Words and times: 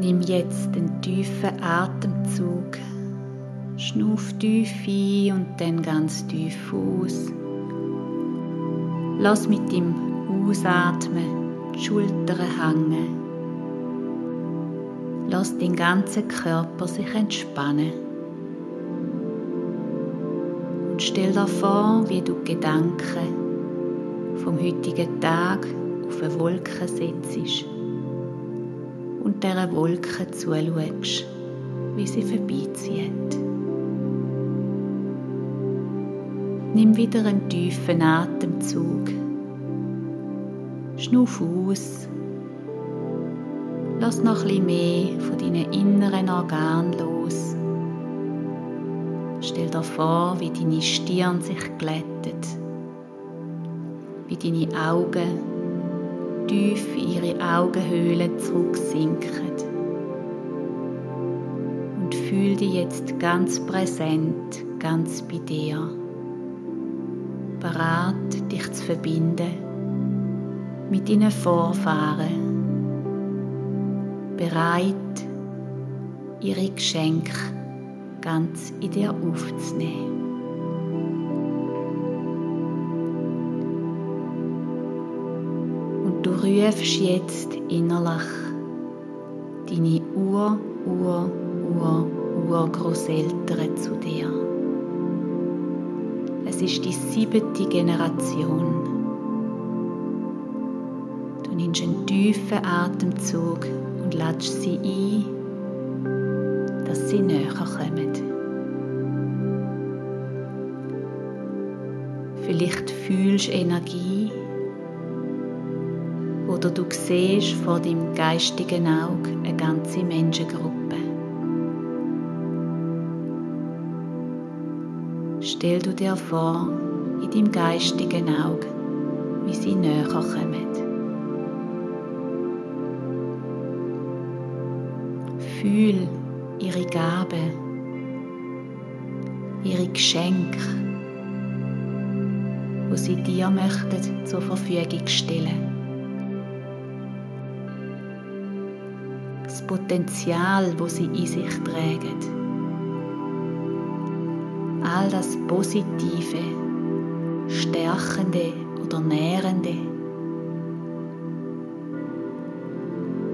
Nimm 0.00 0.22
jetzt 0.22 0.74
den 0.74 1.02
tiefen 1.02 1.62
Atemzug. 1.62 2.78
Schnuff 3.76 4.32
tief 4.38 4.72
ein 4.88 5.32
und 5.32 5.60
dann 5.60 5.82
ganz 5.82 6.26
tief 6.26 6.72
aus. 6.72 7.30
Lass 9.18 9.46
mit 9.46 9.70
dem 9.70 9.94
Ausatmen 10.48 11.72
die 11.74 11.80
Schultern 11.80 12.38
hängen. 12.38 13.20
Lass 15.28 15.58
den 15.58 15.76
ganzen 15.76 16.26
Körper 16.28 16.88
sich 16.88 17.14
entspannen. 17.14 17.92
Und 20.92 21.02
stell 21.02 21.32
dir 21.32 21.46
vor, 21.46 22.08
wie 22.08 22.22
du 22.22 22.42
Gedanken 22.42 23.34
vom 24.36 24.58
heutigen 24.58 25.20
Tag 25.20 25.66
auf 26.08 26.22
eine 26.22 26.40
Wolke 26.40 26.88
setzt 26.88 27.36
und 29.30 29.44
dieser 29.44 29.72
Wolke 29.72 30.28
zuschaust, 30.32 31.24
wie 31.94 32.06
sie 32.06 32.22
vorbeizieht. 32.22 33.38
Nimm 36.74 36.96
wieder 36.96 37.24
einen 37.24 37.48
tiefen 37.48 38.02
Atemzug. 38.02 39.08
Schnuff 40.96 41.40
aus. 41.40 42.08
Lass 44.00 44.22
noch 44.22 44.44
ein 44.44 44.66
mehr 44.66 45.20
von 45.20 45.38
deinen 45.38 45.72
inneren 45.72 46.28
Organen 46.28 46.94
los. 46.94 47.54
Stell 49.42 49.70
dir 49.70 49.82
vor, 49.82 50.36
wie 50.40 50.50
deine 50.50 50.82
Stirn 50.82 51.40
sich 51.40 51.78
glättet, 51.78 52.48
wie 54.26 54.36
deine 54.36 54.90
Augen 54.90 55.59
tief 56.50 56.84
in 56.96 57.08
ihre 57.12 57.40
Augenhöhlen 57.40 58.36
zurücksinken. 58.40 59.52
Und 62.02 62.12
fühl 62.12 62.56
dich 62.56 62.74
jetzt 62.74 63.18
ganz 63.20 63.60
präsent, 63.60 64.64
ganz 64.80 65.22
bei 65.22 65.38
dir 65.38 65.88
bereit, 67.60 68.50
dich 68.50 68.72
zu 68.72 68.82
verbinden 68.82 69.70
mit 70.90 71.08
deinen 71.08 71.30
Vorfahren, 71.30 72.50
bereit, 74.36 74.94
ihre 76.40 76.68
Geschenke 76.70 77.30
ganz 78.22 78.72
in 78.80 78.90
dir 78.90 79.14
aufzunehmen. 79.14 80.09
Du 86.22 86.30
rufst 86.30 87.00
jetzt 87.00 87.54
innerlich 87.68 88.22
deine 89.68 90.00
Ur, 90.14 90.58
Ur, 90.86 91.30
Ur, 91.78 92.06
Urgroßeltern 92.48 93.76
zu 93.76 93.94
dir. 93.96 94.28
Es 96.46 96.60
ist 96.60 96.84
die 96.84 96.92
siebte 96.92 97.64
Generation. 97.68 98.74
Du 101.44 101.54
nimmst 101.54 101.82
einen 101.82 102.06
tiefen 102.06 102.64
Atemzug 102.64 103.66
und 104.02 104.14
lädst 104.14 104.62
sie 104.62 104.78
ein, 104.78 105.24
dass 106.84 107.08
sie 107.08 107.20
näher 107.20 107.54
kommen. 107.54 108.10
Vielleicht 112.42 112.90
fühlst 112.90 113.48
du 113.48 113.52
Energie 113.52 114.09
oder 116.60 116.70
du 116.70 116.84
siehst 116.90 117.54
vor 117.64 117.80
deinem 117.80 118.14
geistigen 118.14 118.86
Auge 118.86 119.30
eine 119.42 119.56
ganze 119.56 120.02
Menschengruppe. 120.04 120.80
stell 125.60 125.78
du 125.80 125.92
dir 125.92 126.16
vor, 126.16 126.68
in 127.22 127.30
deinem 127.30 127.52
geistigen 127.52 128.28
Auge, 128.28 128.66
wie 129.46 129.54
sie 129.54 129.74
näher 129.74 130.08
kommen. 130.08 130.68
Fühl 135.60 136.08
ihre 136.58 136.86
Gaben, 136.86 137.52
ihre 139.64 139.86
Geschenke, 139.88 140.58
wo 142.88 142.96
sie 142.96 143.16
dir 143.16 143.50
möchten 143.50 144.26
zur 144.26 144.40
Verfügung 144.40 145.06
stellen. 145.06 145.69
Potenzial, 149.70 150.74
wo 150.78 150.86
sie 150.88 151.04
in 151.04 151.26
sich 151.26 151.54
tragen 151.62 152.40
all 154.82 155.08
das 155.08 155.36
Positive, 155.46 156.42
Stärkende 157.48 158.52
oder 158.82 159.00
Nährende. 159.00 159.74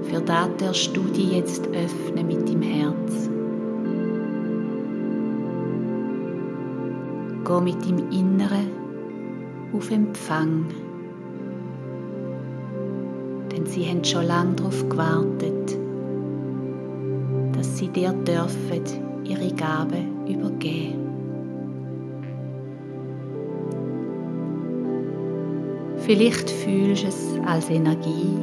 Für 0.03 0.21
das 0.21 0.49
darfst 0.57 0.95
du 0.95 1.01
dich 1.01 1.33
jetzt 1.33 1.67
öffnen 1.67 2.27
mit 2.27 2.47
dem 2.47 2.61
Herz. 2.61 3.29
Geh 7.45 7.61
mit 7.61 7.85
dem 7.85 8.09
Inneren 8.11 8.71
auf 9.73 9.89
Empfang. 9.91 10.65
Denn 13.51 13.65
sie 13.65 13.85
haben 13.85 14.03
schon 14.03 14.25
lange 14.25 14.55
darauf 14.55 14.87
gewartet, 14.89 15.76
dass 17.57 17.77
sie 17.77 17.87
dir 17.87 18.13
dürfen 18.13 18.83
ihre 19.23 19.51
Gaben 19.53 20.27
übergeben. 20.27 21.07
Vielleicht 25.97 26.49
fühlst 26.49 27.03
du 27.03 27.07
es 27.07 27.39
als 27.45 27.69
Energie. 27.69 28.37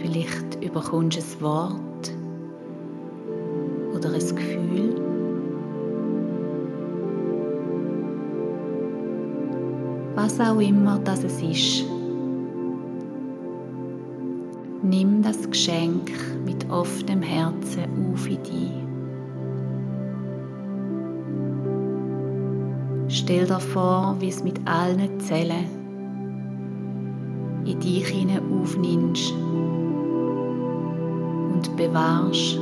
Vielleicht 0.00 0.64
überkommst 0.64 1.18
du 1.18 1.22
ein 1.22 1.40
Wort 1.42 2.12
oder 3.94 4.08
ein 4.14 4.36
Gefühl. 4.36 4.94
Was 10.14 10.40
auch 10.40 10.60
immer 10.60 10.98
das 11.00 11.24
es 11.24 11.42
ist. 11.42 11.99
Nimm 14.82 15.22
das 15.22 15.48
Geschenk 15.50 16.10
mit 16.46 16.70
offenem 16.70 17.20
Herzen 17.20 17.84
auf 18.12 18.26
in 18.26 18.42
dich. 18.42 18.72
Stell 23.08 23.46
dir 23.46 23.60
vor, 23.60 24.16
wie 24.20 24.28
es 24.28 24.42
mit 24.42 24.58
allen 24.66 25.20
Zellen 25.20 25.66
in 27.66 27.78
dich 27.80 28.06
hinein 28.06 28.40
aufnimmst 28.50 29.32
und 31.52 31.76
bewahrst 31.76 32.58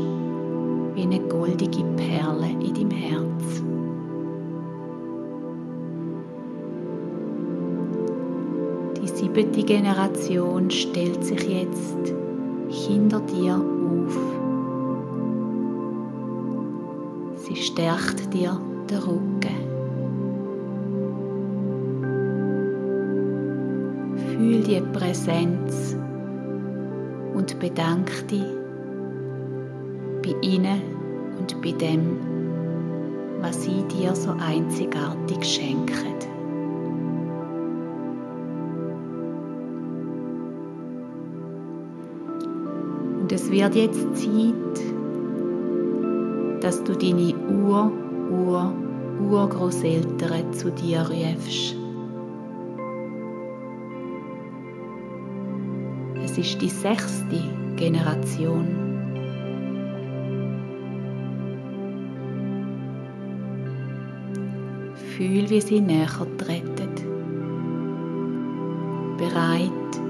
wie 0.94 1.02
eine 1.02 1.20
goldige 1.20 1.84
Perle 1.96 2.50
in 2.50 2.74
deinem 2.74 2.90
Herz. 2.90 3.62
Siebte 9.18 9.64
Generation 9.64 10.70
stellt 10.70 11.24
sich 11.24 11.42
jetzt 11.48 12.14
hinter 12.68 13.20
dir 13.20 13.56
auf. 13.56 14.16
Sie 17.34 17.56
stärkt 17.56 18.32
dir 18.32 18.60
den 18.88 18.98
Rücken. 18.98 19.58
Fühl 24.28 24.62
die 24.62 24.82
Präsenz 24.92 25.96
und 27.34 27.58
bedank 27.58 28.10
dich 28.28 28.44
bei 30.22 30.34
ihnen 30.42 30.80
und 31.40 31.60
bei 31.60 31.72
dem, 31.72 32.18
was 33.40 33.64
sie 33.64 33.82
dir 33.88 34.14
so 34.14 34.30
einzigartig 34.38 35.44
schenken. 35.44 36.18
Es 43.48 43.52
wird 43.52 43.74
jetzt 43.76 44.16
Zeit, 44.16 44.84
dass 46.62 46.84
du 46.84 46.92
deine 46.92 47.34
Ur, 47.48 47.90
Ur, 48.30 48.74
Urgroßeltern 49.30 50.52
zu 50.52 50.70
dir 50.70 51.00
rufst. 51.00 51.76
ist 56.38 56.62
die 56.62 56.68
sechste 56.68 57.42
Generation. 57.74 58.66
Fühl, 65.16 65.50
wie 65.50 65.60
sie 65.60 65.80
näher 65.80 66.06
treten. 66.36 66.94
Bereit, 69.16 70.07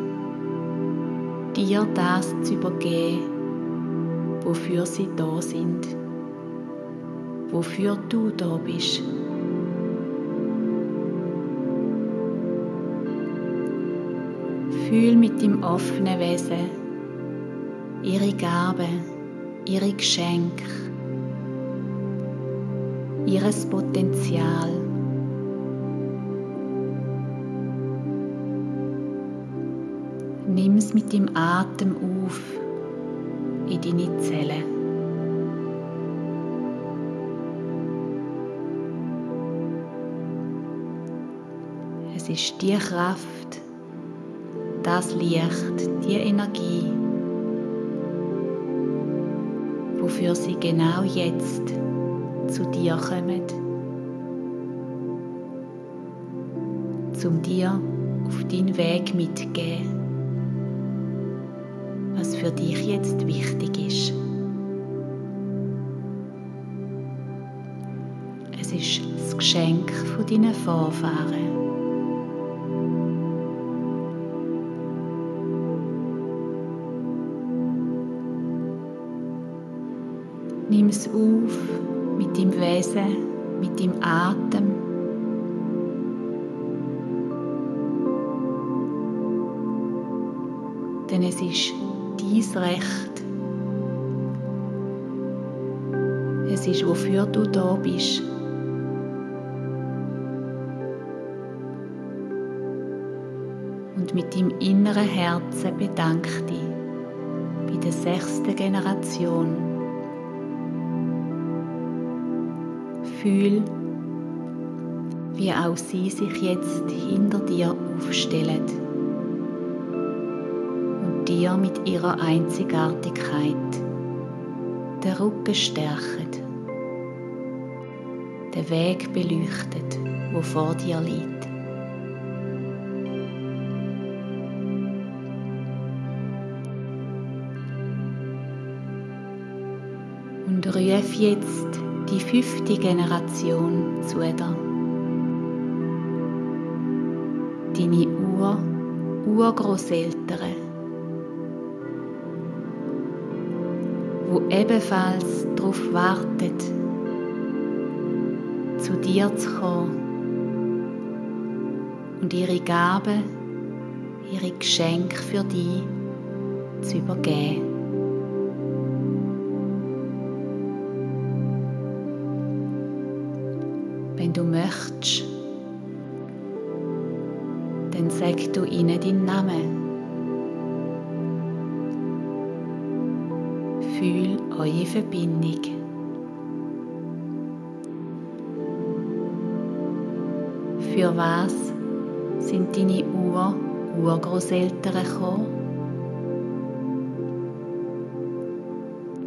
dir 1.59 1.87
das 1.95 2.35
zu 2.43 2.55
übergeben, 2.55 4.39
wofür 4.45 4.87
sie 4.87 5.09
da 5.17 5.43
sind, 5.43 5.89
wofür 7.51 7.99
du 8.09 8.31
da 8.31 8.59
bist. 8.59 9.03
Fühl 14.89 15.17
mit 15.17 15.43
dem 15.43 15.63
offenen 15.65 16.21
Wesen 16.21 16.71
ihre 18.05 18.33
Gaben, 18.35 19.03
ihre 19.67 19.93
Geschenke, 19.93 20.65
ihres 23.27 23.67
Potenzial. 23.67 24.78
Nimm 30.61 30.77
es 30.77 30.93
mit 30.93 31.13
dem 31.13 31.29
Atem 31.37 31.95
auf 31.95 32.41
in 33.69 33.81
deine 33.81 34.19
Zellen. 34.19 34.65
Es 42.17 42.29
ist 42.29 42.61
die 42.61 42.73
Kraft, 42.73 43.61
das 44.83 45.15
Licht, 45.15 45.89
die 46.05 46.15
Energie, 46.15 46.91
wofür 50.01 50.35
sie 50.35 50.57
genau 50.59 51.05
jetzt 51.05 51.69
zu 52.49 52.65
dir 52.73 52.97
kommen, 52.97 53.43
zum 57.13 57.41
dir 57.43 57.81
auf 58.27 58.43
deinen 58.49 58.77
Weg 58.77 59.15
mitzugeben, 59.15 59.95
was 59.95 59.98
für 62.49 62.55
dich 62.55 62.87
jetzt 62.87 63.27
wichtig 63.27 63.87
ist. 63.87 64.13
Es 68.59 68.73
ist 68.73 69.03
das 69.19 69.37
Geschenk 69.37 69.91
von 69.91 70.27
deinen 70.27 70.55
Vorfahren. 70.55 71.49
Nimm 80.71 80.89
es 80.89 81.07
auf 81.09 81.59
mit 82.17 82.37
dem 82.39 82.53
Wesen, 82.59 83.61
mit 83.61 83.79
dem 83.79 83.93
Atem. 84.01 84.73
Denn 91.11 91.23
es 91.23 91.41
ist 91.43 91.75
dein 92.19 92.63
Recht. 92.63 93.09
Es 96.51 96.67
ist, 96.67 96.87
wofür 96.87 97.27
du 97.27 97.45
da 97.45 97.75
bist. 97.75 98.23
Und 103.97 104.15
mit 104.15 104.35
deinem 104.35 104.53
inneren 104.61 105.09
Herzen 105.09 105.77
bedank 105.77 106.27
dich 106.47 106.59
bei 107.67 107.77
der 107.77 107.93
sechsten 107.93 108.57
Generation 108.57 109.57
Fühl, 113.23 113.63
wie 115.35 115.53
auch 115.53 115.77
sie 115.77 116.09
sich 116.09 116.41
jetzt 116.41 116.89
hinter 116.89 117.41
dir 117.41 117.75
aufstellen 117.99 118.88
dir 121.29 121.57
mit 121.59 121.87
ihrer 121.87 122.21
Einzigartigkeit 122.21 123.55
den 125.05 125.13
Rücken 125.13 125.55
stärken, 125.55 126.31
den 128.55 128.71
Weg 128.71 129.13
beleuchtet, 129.13 129.99
wo 130.33 130.41
vor 130.41 130.75
dir 130.75 131.01
liegt. 131.01 131.47
Und 140.47 140.67
ruf 140.75 141.15
jetzt 141.15 141.69
die 142.11 142.21
fünfte 142.21 142.79
Generation 142.79 144.03
zu 144.07 144.21
dir. 144.23 144.57
Deine 147.75 148.09
Ur 148.09 148.59
wo 154.29 154.43
ebenfalls 154.51 155.47
darauf 155.57 155.81
wartet, 155.93 156.61
zu 158.79 158.93
dir 159.03 159.35
zu 159.37 159.49
kommen 159.59 160.09
und 162.21 162.33
ihre 162.35 162.61
Gaben, 162.61 163.25
ihre 164.31 164.51
Geschenke 164.53 165.17
für 165.17 165.43
dich 165.45 165.83
zu 166.83 166.99
übergeben. 166.99 167.63
Wenn 174.17 174.33
du 174.33 174.43
möchtest, 174.43 175.25
dann 177.93 178.11
sag 178.11 178.53
du 178.53 178.65
ihnen 178.65 179.01
deinen 179.01 179.25
Namen. 179.25 179.88
Fühl 183.99 184.39
eure 184.57 184.87
Verbindung. 184.87 185.61
Für 190.95 191.17
was 191.17 191.55
sind 192.39 192.77
deine 192.77 193.05
Ur 193.05 193.55
Urgroßeltern 194.01 195.05
gekommen? 195.05 195.47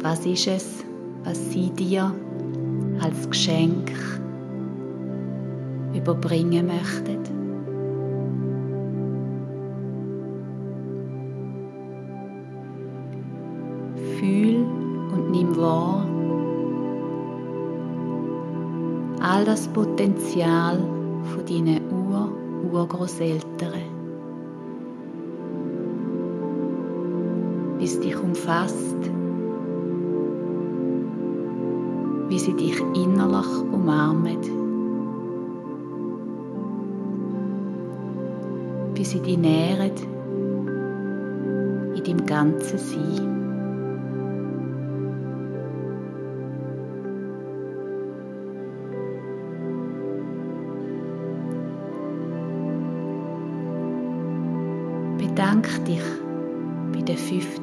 Was 0.00 0.24
ist 0.24 0.46
es, 0.46 0.84
was 1.24 1.50
sie 1.50 1.70
dir 1.70 2.12
als 3.02 3.28
Geschenk 3.28 3.92
überbringen 5.94 6.66
möchtet. 6.66 7.41
Wahr 15.62 16.04
all 19.20 19.44
das 19.44 19.68
Potenzial 19.68 20.78
von 21.22 21.46
deinen 21.46 21.80
Ur-Urgroßeltern, 21.90 23.82
wie 27.78 27.84
es 27.84 28.00
dich 28.00 28.16
umfasst, 28.16 28.96
wie 32.28 32.38
sie 32.38 32.54
dich 32.54 32.80
innerlich 32.94 33.46
umarmen. 33.72 34.62
wie 38.94 39.04
sie 39.06 39.20
dich 39.20 39.38
nähren 39.38 39.90
in 41.96 42.04
deinem 42.04 42.26
ganzen 42.26 42.78
Sein. 42.78 43.31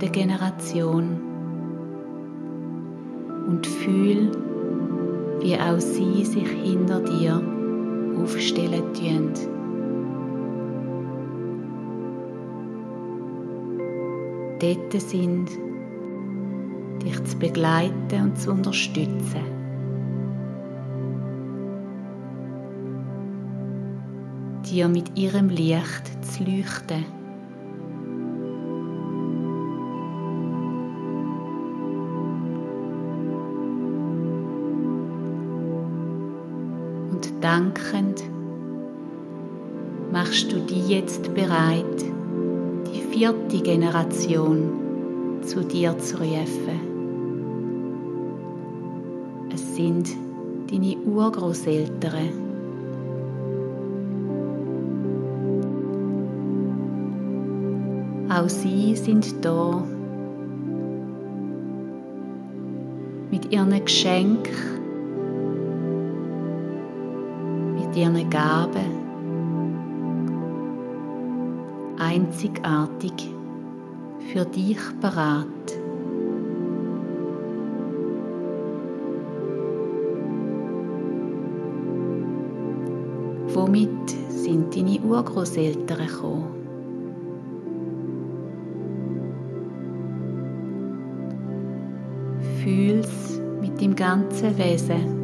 Der 0.01 0.09
fünften 0.09 0.11
Generation 0.11 1.21
und 3.47 3.65
fühl, 3.65 4.31
wie 5.41 5.55
auch 5.55 5.79
sie 5.79 6.23
sich 6.25 6.47
hinter 6.47 6.99
dir 7.01 7.41
aufstellen 8.21 8.93
tun. 8.93 9.33
dort 14.59 15.01
sind, 15.01 15.49
dich 17.01 17.23
zu 17.23 17.37
begleiten 17.37 18.23
und 18.23 18.37
zu 18.37 18.51
unterstützen. 18.51 19.43
Dir 24.69 24.87
mit 24.89 25.17
ihrem 25.17 25.49
Licht 25.49 26.25
zu 26.25 26.43
leuchten. 26.43 27.18
Dankend 37.59 38.23
machst 40.13 40.51
du 40.51 40.59
die 40.59 40.87
jetzt 40.87 41.33
bereit, 41.33 42.05
vierte 43.11 43.61
Generation 43.61 45.41
zu 45.41 45.61
dir 45.61 45.97
zu 45.97 46.17
rufen. 46.17 46.79
Es 49.53 49.75
sind 49.75 50.09
deine 50.71 50.95
Urgroßeltern. 50.99 52.29
Auch 58.29 58.47
sie 58.47 58.95
sind 58.95 59.43
da 59.43 59.83
mit 63.31 63.51
ihren 63.51 63.83
Geschenken, 63.83 64.78
mit 67.99 68.15
ihren 68.15 68.29
Gaben, 68.29 68.99
einzigartig 71.97 73.33
für 74.31 74.45
dich 74.45 74.79
parat. 75.01 75.45
Womit 83.53 83.89
sind 84.29 84.75
deine 84.75 84.99
Urgroßeltern 85.01 86.07
gekommen? 86.07 86.55
Fühl's 92.63 93.41
mit 93.59 93.81
dem 93.81 93.95
ganzen 93.95 94.57
Wesen. 94.57 95.18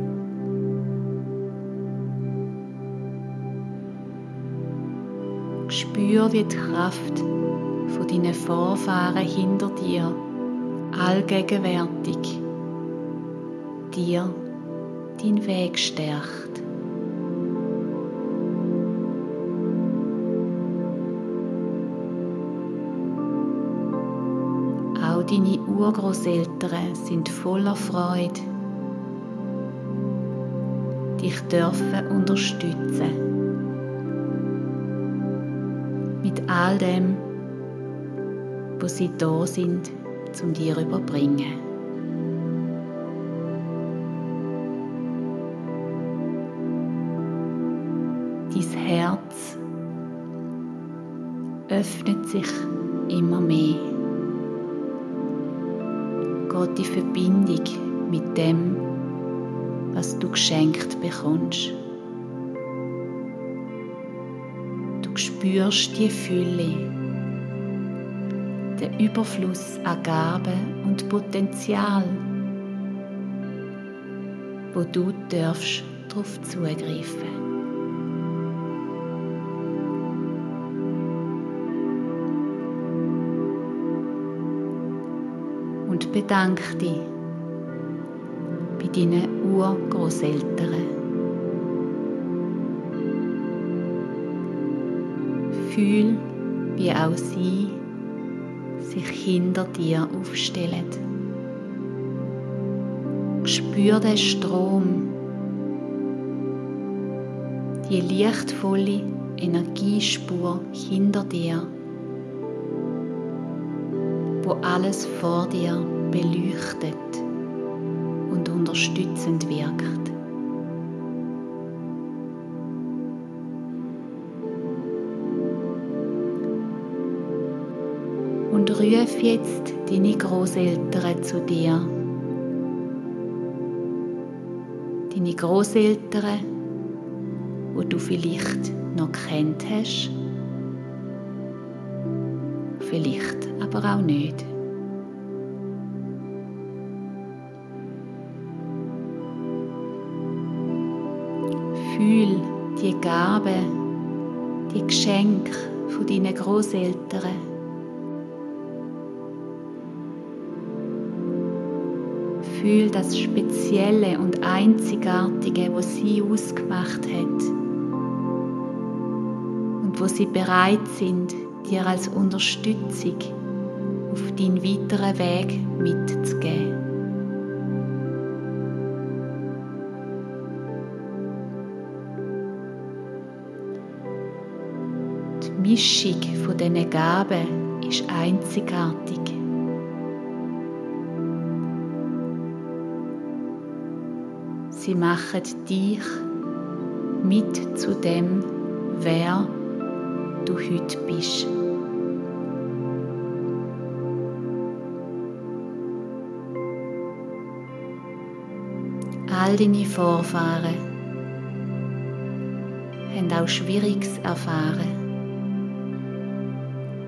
Spür, 5.95 6.29
wie 6.33 6.43
die 6.43 6.57
Kraft 6.57 7.19
von 7.19 8.07
deinen 8.09 8.33
Vorfahren 8.33 9.15
hinter 9.25 9.69
dir 9.69 10.13
allgegenwärtig 10.99 12.41
dir 13.95 14.29
deinen 15.21 15.47
Weg 15.47 15.79
stärkt. 15.79 16.61
Auch 25.01 25.23
deine 25.23 25.59
Urgroßeltern 25.61 26.93
sind 27.05 27.29
voller 27.29 27.75
Freude, 27.77 28.41
dich 31.21 31.39
dürfen 31.43 32.07
unterstützen. 32.09 33.24
Mit 36.25 36.41
all 36.49 36.75
dem, 36.79 37.17
wo 38.79 38.87
sie 38.87 39.11
da 39.19 39.45
sind, 39.45 39.91
zum 40.31 40.53
dir 40.53 40.75
überbringen. 40.75 41.59
Dein 48.51 48.87
Herz 48.87 49.59
öffnet 51.69 52.27
sich 52.27 52.51
immer 53.09 53.39
mehr. 53.39 53.75
Geht 56.49 56.77
die 56.79 56.85
Verbindung 56.85 58.09
mit 58.09 58.35
dem, 58.35 58.75
was 59.93 60.17
du 60.17 60.27
geschenkt 60.29 60.99
bekommst. 61.01 61.71
Spürst 65.45 65.95
die 65.97 66.09
Fülle 66.09 66.73
den 68.79 68.99
Überfluss 68.99 69.79
an 69.83 70.01
Gaben 70.01 70.83
und 70.85 71.07
Potenzial, 71.07 72.03
wo 74.73 74.83
du 74.83 75.13
darfst 75.29 75.83
darauf 76.09 76.41
zugreifen. 76.41 77.35
Und 85.87 86.11
bedanke 86.11 86.75
dich 86.75 86.99
bei 88.79 88.87
deinen 88.87 89.53
Urgroßeltern. 89.53 90.84
Fühl, 95.75 96.15
wie 96.77 96.89
auch 96.89 97.17
sie 97.17 97.67
sich 98.79 99.09
hinter 99.09 99.65
dir 99.65 100.07
aufstellen. 100.17 100.85
Spür 103.43 103.99
den 103.99 104.15
Strom, 104.15 105.09
die 107.89 107.99
lichtvolle 107.99 109.01
Energiespur 109.35 110.61
hinter 110.71 111.25
dir, 111.25 111.67
wo 114.43 114.51
alles 114.61 115.05
vor 115.19 115.45
dir 115.49 115.77
beleuchtet 116.09 116.95
und 118.31 118.47
unterstützend 118.47 119.49
wirkt. 119.49 120.04
Ruf 128.93 129.21
jetzt 129.21 129.73
deine 129.89 130.15
Großeltern 130.15 131.23
zu 131.23 131.39
dir. 131.41 131.81
Deine 135.13 135.33
Großeltern, 135.33 136.39
wo 137.73 137.81
du 137.81 137.97
vielleicht 137.97 138.71
noch 138.95 139.11
kennt 139.11 139.65
hast, 139.69 140.11
vielleicht 142.79 143.47
aber 143.61 143.95
auch 143.95 144.01
nicht. 144.01 144.45
Fühl 151.97 152.39
die 152.81 152.95
Gaben, 153.01 154.67
die 154.73 154.85
Geschenke 154.85 155.51
von 155.87 156.05
deinen 156.05 156.35
Großeltern 156.35 157.54
Gefühl, 162.65 162.89
das 162.89 163.15
Spezielle 163.15 164.17
und 164.17 164.43
Einzigartige, 164.43 165.69
was 165.71 165.97
sie 165.97 166.23
ausgemacht 166.23 167.05
hat 167.05 167.43
und 169.83 169.93
wo 169.97 170.07
sie 170.07 170.25
bereit 170.25 170.79
sind, 170.97 171.31
dir 171.69 171.85
als 171.85 172.07
Unterstützung 172.07 173.17
auf 174.11 174.31
deinen 174.31 174.63
weiteren 174.63 175.19
Weg 175.19 175.59
mitzugeben. 175.77 176.73
Die 185.43 185.69
Mischung 185.69 186.19
von 186.43 186.57
diesen 186.57 186.89
Gaben 186.89 187.83
ist 187.87 188.03
einzigartig. 188.09 189.34
Sie 194.85 194.93
machen 194.93 195.41
dich 195.67 195.99
mit 197.23 197.79
zu 197.79 197.95
dem, 197.95 198.43
wer 198.99 199.47
du 200.45 200.53
heute 200.59 200.99
bist. 201.07 201.47
All 209.33 209.57
deine 209.57 209.85
Vorfahren 209.85 210.77
haben 213.15 213.31
auch 213.31 213.47
Schwieriges 213.47 214.19
erfahren. 214.19 214.93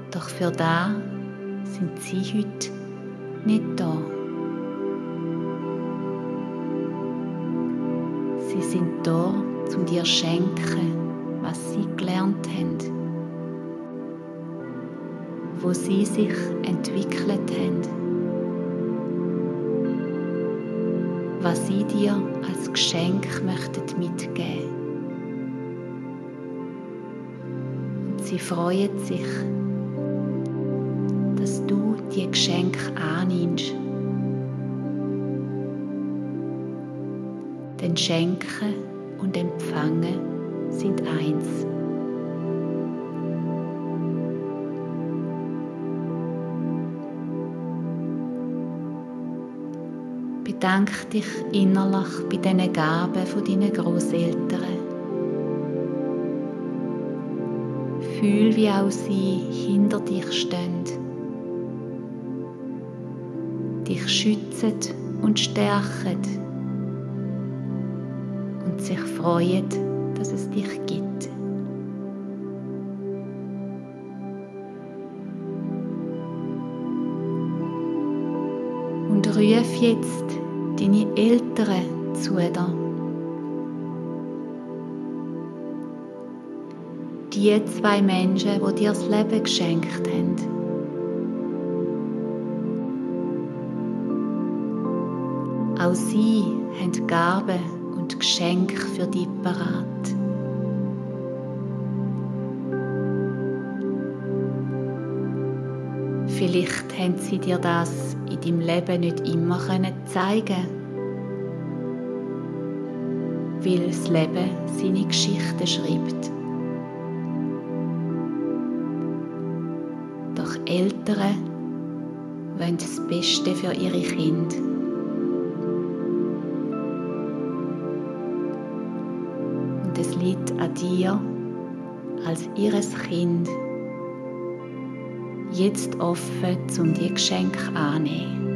Doch 0.09 0.29
für 0.29 0.49
da 0.49 0.95
sind 1.63 1.99
sie 2.01 2.23
heute 2.39 2.71
nicht 3.45 3.65
da. 3.75 4.16
Sind 8.71 9.05
da, 9.07 9.33
um 9.75 9.85
dir 9.85 10.03
zu 10.03 10.09
schenken, 10.09 10.93
was 11.41 11.73
sie 11.73 11.87
gelernt 11.95 12.47
haben, 12.49 12.77
wo 15.61 15.71
sie 15.71 16.05
sich 16.05 16.33
entwickelt 16.63 17.51
haben, 17.51 17.81
was 21.41 21.67
sie 21.67 21.83
dir 21.85 22.15
als 22.47 22.71
Geschenk 22.71 23.25
möchten 23.45 23.99
mitgeben. 23.99 24.75
Und 28.11 28.23
sie 28.23 28.39
freuen 28.39 28.97
sich, 28.99 29.25
dass 31.37 31.65
du 31.67 31.95
die 32.13 32.29
Geschenke 32.29 32.79
annimmst. 32.95 33.73
Denn 37.81 37.95
Schenken 37.95 38.73
und 39.19 39.37
Empfangen 39.37 40.71
sind 40.71 41.01
eins. 41.01 41.65
Bedank 50.43 51.09
dich 51.11 51.25
innerlich 51.51 52.07
bei 52.29 52.37
diesen 52.37 52.73
Gaben 52.73 53.25
von 53.27 53.43
deinen 53.45 53.71
Großeltern. 53.71 54.87
Fühl, 58.19 58.55
wie 58.55 58.69
auch 58.69 58.89
sie 58.89 59.41
hinter 59.51 59.99
dich 59.99 60.31
stehen, 60.33 60.83
dich 63.87 64.09
schützen 64.09 64.73
und 65.21 65.39
stärken 65.39 66.36
freuen, 69.27 69.67
dass 70.15 70.31
es 70.31 70.49
dich 70.51 70.79
gibt. 70.85 71.29
Und 79.09 79.27
ruf 79.27 79.81
jetzt 79.81 80.25
deine 80.79 81.07
Eltern 81.17 82.13
zu 82.13 82.35
dir. 82.35 82.73
Die 87.33 87.65
zwei 87.65 88.01
Menschen, 88.01 88.61
die 88.65 88.75
dir 88.75 88.89
das 88.89 89.09
Leben 89.09 89.43
geschenkt 89.43 90.07
haben. 90.07 90.35
Auch 95.79 95.93
sie 95.93 96.43
haben 96.79 97.07
Gaben 97.07 97.76
und 98.17 98.19
Geschenke 98.19 98.75
für 98.77 99.05
dich 99.05 99.27
parat. 99.43 99.85
Vielleicht 106.27 106.97
haben 106.97 107.17
sie 107.17 107.37
dir 107.37 107.57
das 107.57 108.15
in 108.29 108.41
deinem 108.41 108.59
Leben 108.61 108.99
nicht 109.01 109.27
immer 109.27 109.59
zeigen 110.05 110.77
weil 113.63 113.87
das 113.87 114.07
Leben 114.07 114.49
seine 114.77 115.05
Geschichte 115.05 115.67
schreibt. 115.67 116.31
Doch 120.35 120.55
Eltern 120.65 121.35
wollen 122.57 122.77
das 122.77 123.01
Beste 123.07 123.55
für 123.55 123.73
ihre 123.73 124.01
Kinder. 124.01 124.76
Liegt 130.19 130.51
an 130.59 130.73
dir 130.73 131.19
als 132.25 132.49
ihres 132.55 132.97
Kind 132.97 133.47
jetzt 135.51 135.99
offen, 135.99 136.57
um 136.79 136.93
die 136.93 137.13
Geschenke 137.13 137.59
anzunehmen. 137.75 138.47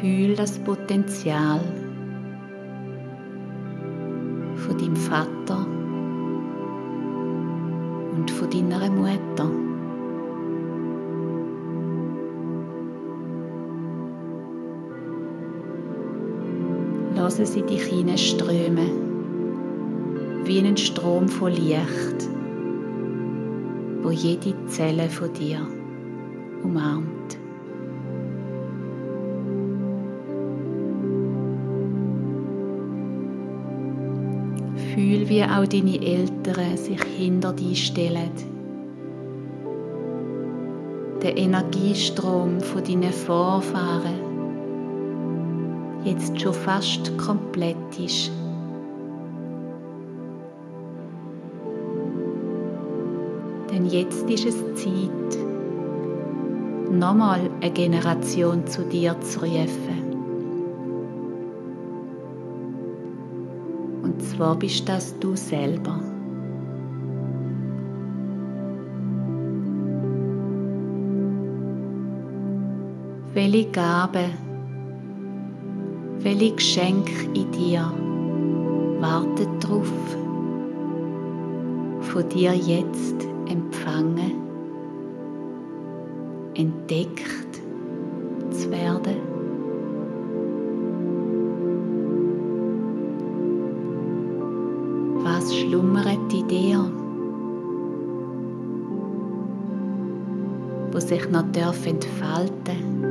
Fühl 0.00 0.36
das 0.36 0.58
Potenzial 0.60 1.60
von 4.54 4.78
deinem 4.78 4.96
Vater 4.96 5.66
und 8.16 8.30
von 8.30 8.50
deiner 8.50 8.90
Mutter. 8.90 9.67
Lasse 17.28 17.44
sie 17.44 17.60
dich 17.60 17.82
hineinströmen, 17.82 18.88
wie 20.44 20.60
einen 20.60 20.78
Strom 20.78 21.28
von 21.28 21.52
Licht, 21.52 22.26
wo 24.02 24.10
jede 24.10 24.54
Zelle 24.68 25.10
von 25.10 25.30
dir 25.34 25.58
umarmt. 26.64 27.36
Fühl, 34.94 35.28
wie 35.28 35.42
auch 35.42 35.66
deine 35.66 36.00
Eltern 36.00 36.78
sich 36.78 37.02
hinter 37.18 37.52
dich 37.52 37.88
stellen. 37.88 38.32
Der 41.22 41.36
Energiestrom 41.36 42.60
von 42.62 42.82
deinen 42.82 43.12
Vorfahren 43.12 44.27
jetzt 46.04 46.40
schon 46.40 46.54
fast 46.54 47.16
komplett 47.18 47.76
ist. 47.98 48.30
Denn 53.70 53.86
jetzt 53.86 54.28
ist 54.30 54.46
es 54.46 54.56
Zeit, 54.74 55.38
nochmal 56.90 57.50
eine 57.60 57.70
Generation 57.70 58.66
zu 58.66 58.82
dir 58.82 59.20
zu 59.20 59.40
rufen. 59.40 60.08
zwar 64.38 64.54
bist 64.54 64.88
das 64.88 65.18
du 65.18 65.34
selber. 65.34 65.98
Welche 73.34 73.70
Gabe, 73.70 74.30
welche 76.20 76.54
Geschenk 76.54 77.10
in 77.34 77.50
dir 77.52 77.92
wartet 79.00 79.48
darauf, 79.60 79.92
von 82.00 82.28
dir 82.28 82.54
jetzt 82.54 83.26
empfangen, 83.48 84.32
entdeckt 86.54 87.60
zu 88.50 88.70
werden? 88.70 89.28
schlummert 95.68 96.32
in 96.32 96.48
dir, 96.48 96.84
wo 100.90 100.98
sich 100.98 101.28
noch 101.30 101.50
darf 101.52 101.86
entfalten, 101.86 103.04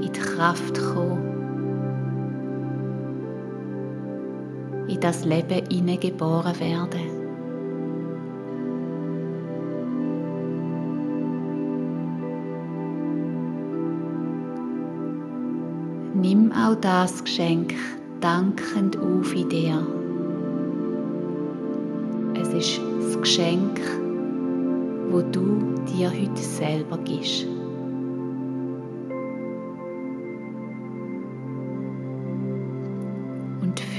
in 0.00 0.12
die 0.12 0.20
Kraft 0.20 0.78
kommen, 0.94 1.29
in 4.90 5.00
das 5.00 5.24
Leben 5.24 5.64
hineingeboren 5.70 6.58
werden. 6.60 7.00
Nimm 16.14 16.52
auch 16.52 16.74
das 16.80 17.24
Geschenk 17.24 17.74
dankend 18.20 18.98
auf 18.98 19.34
in 19.34 19.48
dir 19.48 19.86
ist 22.60 22.78
das 23.00 23.18
Geschenk, 23.20 23.80
wo 25.08 25.22
du 25.22 25.74
dir 25.86 26.10
heute 26.10 26.42
selber 26.42 26.98
gibst. 26.98 27.46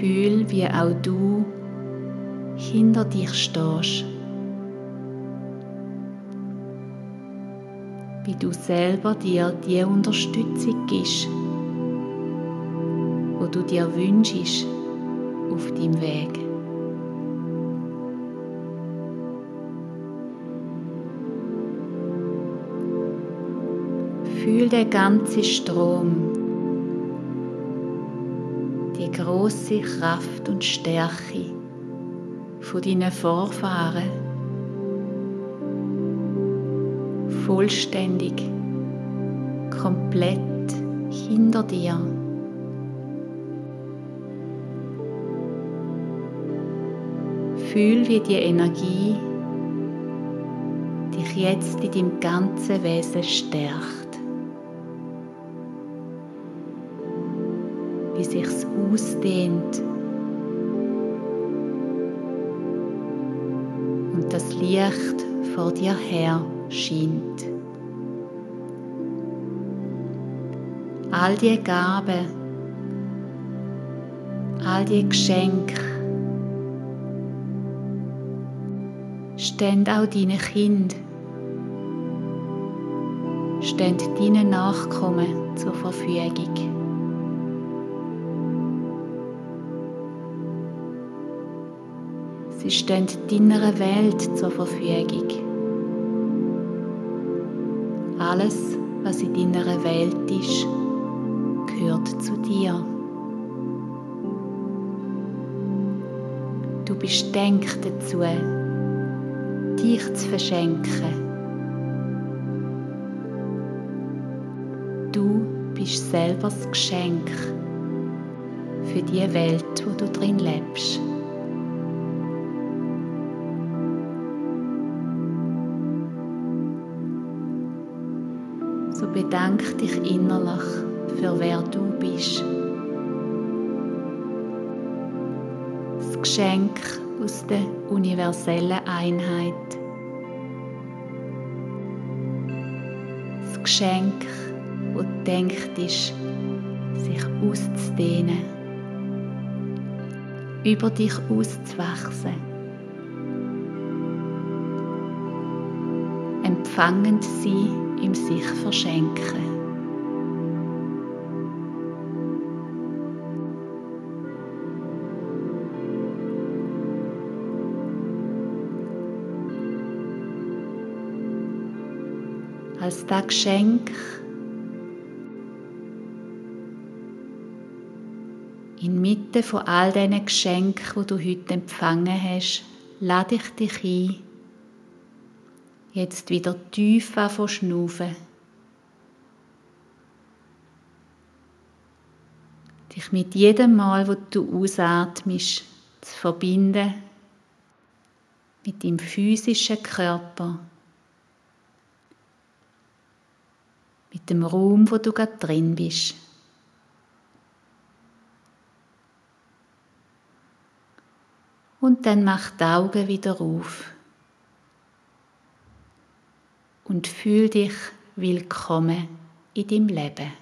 Und 0.01 0.07
fühl, 0.07 0.49
wie 0.49 0.65
auch 0.65 0.93
du 1.03 1.45
hinter 2.55 3.05
dich 3.05 3.31
stehst. 3.33 4.05
Wie 8.23 8.35
du 8.35 8.51
selber 8.51 9.15
dir 9.15 9.53
die 9.67 9.83
Unterstützung 9.83 10.87
gibst, 10.87 11.27
wo 13.39 13.45
du 13.47 13.61
dir 13.63 13.87
wünschst 13.95 14.65
auf 15.51 15.71
deinem 15.73 15.99
Weg. 16.01 16.39
Fühl 24.43 24.69
der 24.69 24.85
ganze 24.85 25.43
Strom, 25.43 26.30
die 29.11 29.17
große 29.17 29.81
Kraft 29.81 30.47
und 30.47 30.63
Stärke 30.63 31.45
von 32.59 32.81
deinen 32.81 33.11
Vorfahren 33.11 34.09
vollständig, 37.45 38.41
komplett 39.81 40.39
hinter 41.09 41.63
dir. 41.63 41.99
Fühl, 47.71 48.07
wie 48.07 48.19
die 48.19 48.35
Energie 48.35 49.15
dich 51.15 51.35
jetzt 51.35 51.83
in 51.83 51.91
deinem 51.91 52.19
ganzen 52.19 52.83
Wesen 52.83 53.23
stärkt. 53.23 54.10
Wie 58.21 58.25
sich's 58.25 58.67
ausdehnt. 58.91 59.81
Und 64.13 64.27
das 64.29 64.53
Licht 64.53 65.25
vor 65.55 65.71
dir 65.71 65.95
her 65.95 66.39
scheint. 66.69 67.47
All 71.09 71.35
die 71.35 71.57
Gaben, 71.63 72.27
all 74.63 74.85
die 74.85 75.09
Geschenke, 75.09 75.81
stehen 79.35 79.83
auch 79.87 80.05
deine 80.05 80.37
Kinder, 80.37 80.95
stehen 83.61 83.97
deinen 83.97 84.51
Nachkommen 84.51 85.57
zur 85.57 85.73
Verfügung. 85.73 86.70
Stehen 92.71 93.05
deiner 93.29 93.77
Welt 93.79 94.21
zur 94.37 94.49
Verfügung. 94.49 95.27
Alles, 98.17 98.77
was 99.03 99.21
in 99.21 99.33
deiner 99.33 99.83
Welt 99.83 100.31
ist, 100.31 100.65
gehört 101.67 102.07
zu 102.23 102.37
dir. 102.37 102.81
Du 106.85 106.95
bist 106.95 107.35
denk 107.35 107.65
dazu, 107.81 108.21
dich 109.75 110.13
zu 110.13 110.29
verschenken. 110.29 110.81
Du 115.11 115.41
bist 115.73 116.09
selber 116.09 116.43
das 116.43 116.71
Geschenk 116.71 117.29
für 118.85 119.01
die 119.01 119.33
Welt, 119.33 119.85
wo 119.85 119.91
du 119.97 120.09
drin 120.09 120.39
lebst. 120.39 121.01
Bedank 129.31 129.77
dich 129.77 129.95
innerlich 130.11 130.61
für 131.15 131.39
wer 131.39 131.61
du 131.61 131.89
bist. 131.99 132.43
Das 135.97 136.21
Geschenk 136.21 136.77
aus 137.23 137.45
der 137.47 137.61
universellen 137.89 138.81
Einheit. 138.85 139.53
Das 143.45 143.63
Geschenk, 143.63 144.25
wo 144.95 145.03
denkt 145.25 145.79
ist, 145.79 146.13
sich 146.97 147.25
auszudehnen, 147.41 148.43
über 150.65 150.89
dich 150.89 151.13
auszuwachsen, 151.29 152.35
empfangend 156.43 157.23
sein 157.23 157.90
im 158.01 158.13
sich 158.13 158.43
verschenken. 158.43 159.51
als 172.81 173.05
das 173.05 173.27
Geschenk 173.27 173.91
inmitten 178.81 179.43
von 179.43 179.61
all 179.61 179.91
diesen 179.91 180.25
Geschenken, 180.25 180.83
die 180.95 181.07
du 181.07 181.15
heute 181.17 181.53
empfangen 181.53 182.21
hast, 182.21 182.63
lade 182.99 183.35
ich 183.35 183.49
dich 183.51 183.83
ein, 183.83 184.30
jetzt 185.93 186.29
wieder 186.29 186.55
tief 186.71 187.15
schnaufen. 187.47 188.15
Dich 192.95 193.11
mit 193.11 193.35
jedem 193.35 193.75
Mal, 193.75 194.07
wo 194.07 194.15
du 194.29 194.63
ausatmest, 194.63 195.63
zu 196.01 196.15
verbinden 196.17 196.93
mit 198.65 198.83
dem 198.83 198.99
physischen 198.99 199.81
Körper 199.81 200.59
mit 204.13 204.29
dem 204.29 204.43
Raum, 204.43 204.89
wo 204.91 204.97
du 204.97 205.11
gerade 205.11 205.37
drin 205.37 205.75
bist. 205.75 206.15
Und 211.79 212.05
dann 212.05 212.23
mach 212.23 212.51
die 212.51 212.63
Augen 212.63 213.07
wieder 213.07 213.39
auf 213.41 213.85
und 216.91 217.07
fühl 217.07 217.47
dich 217.47 217.71
willkommen 218.17 219.07
in 219.53 219.65
deinem 219.65 219.87
Leben. 219.87 220.33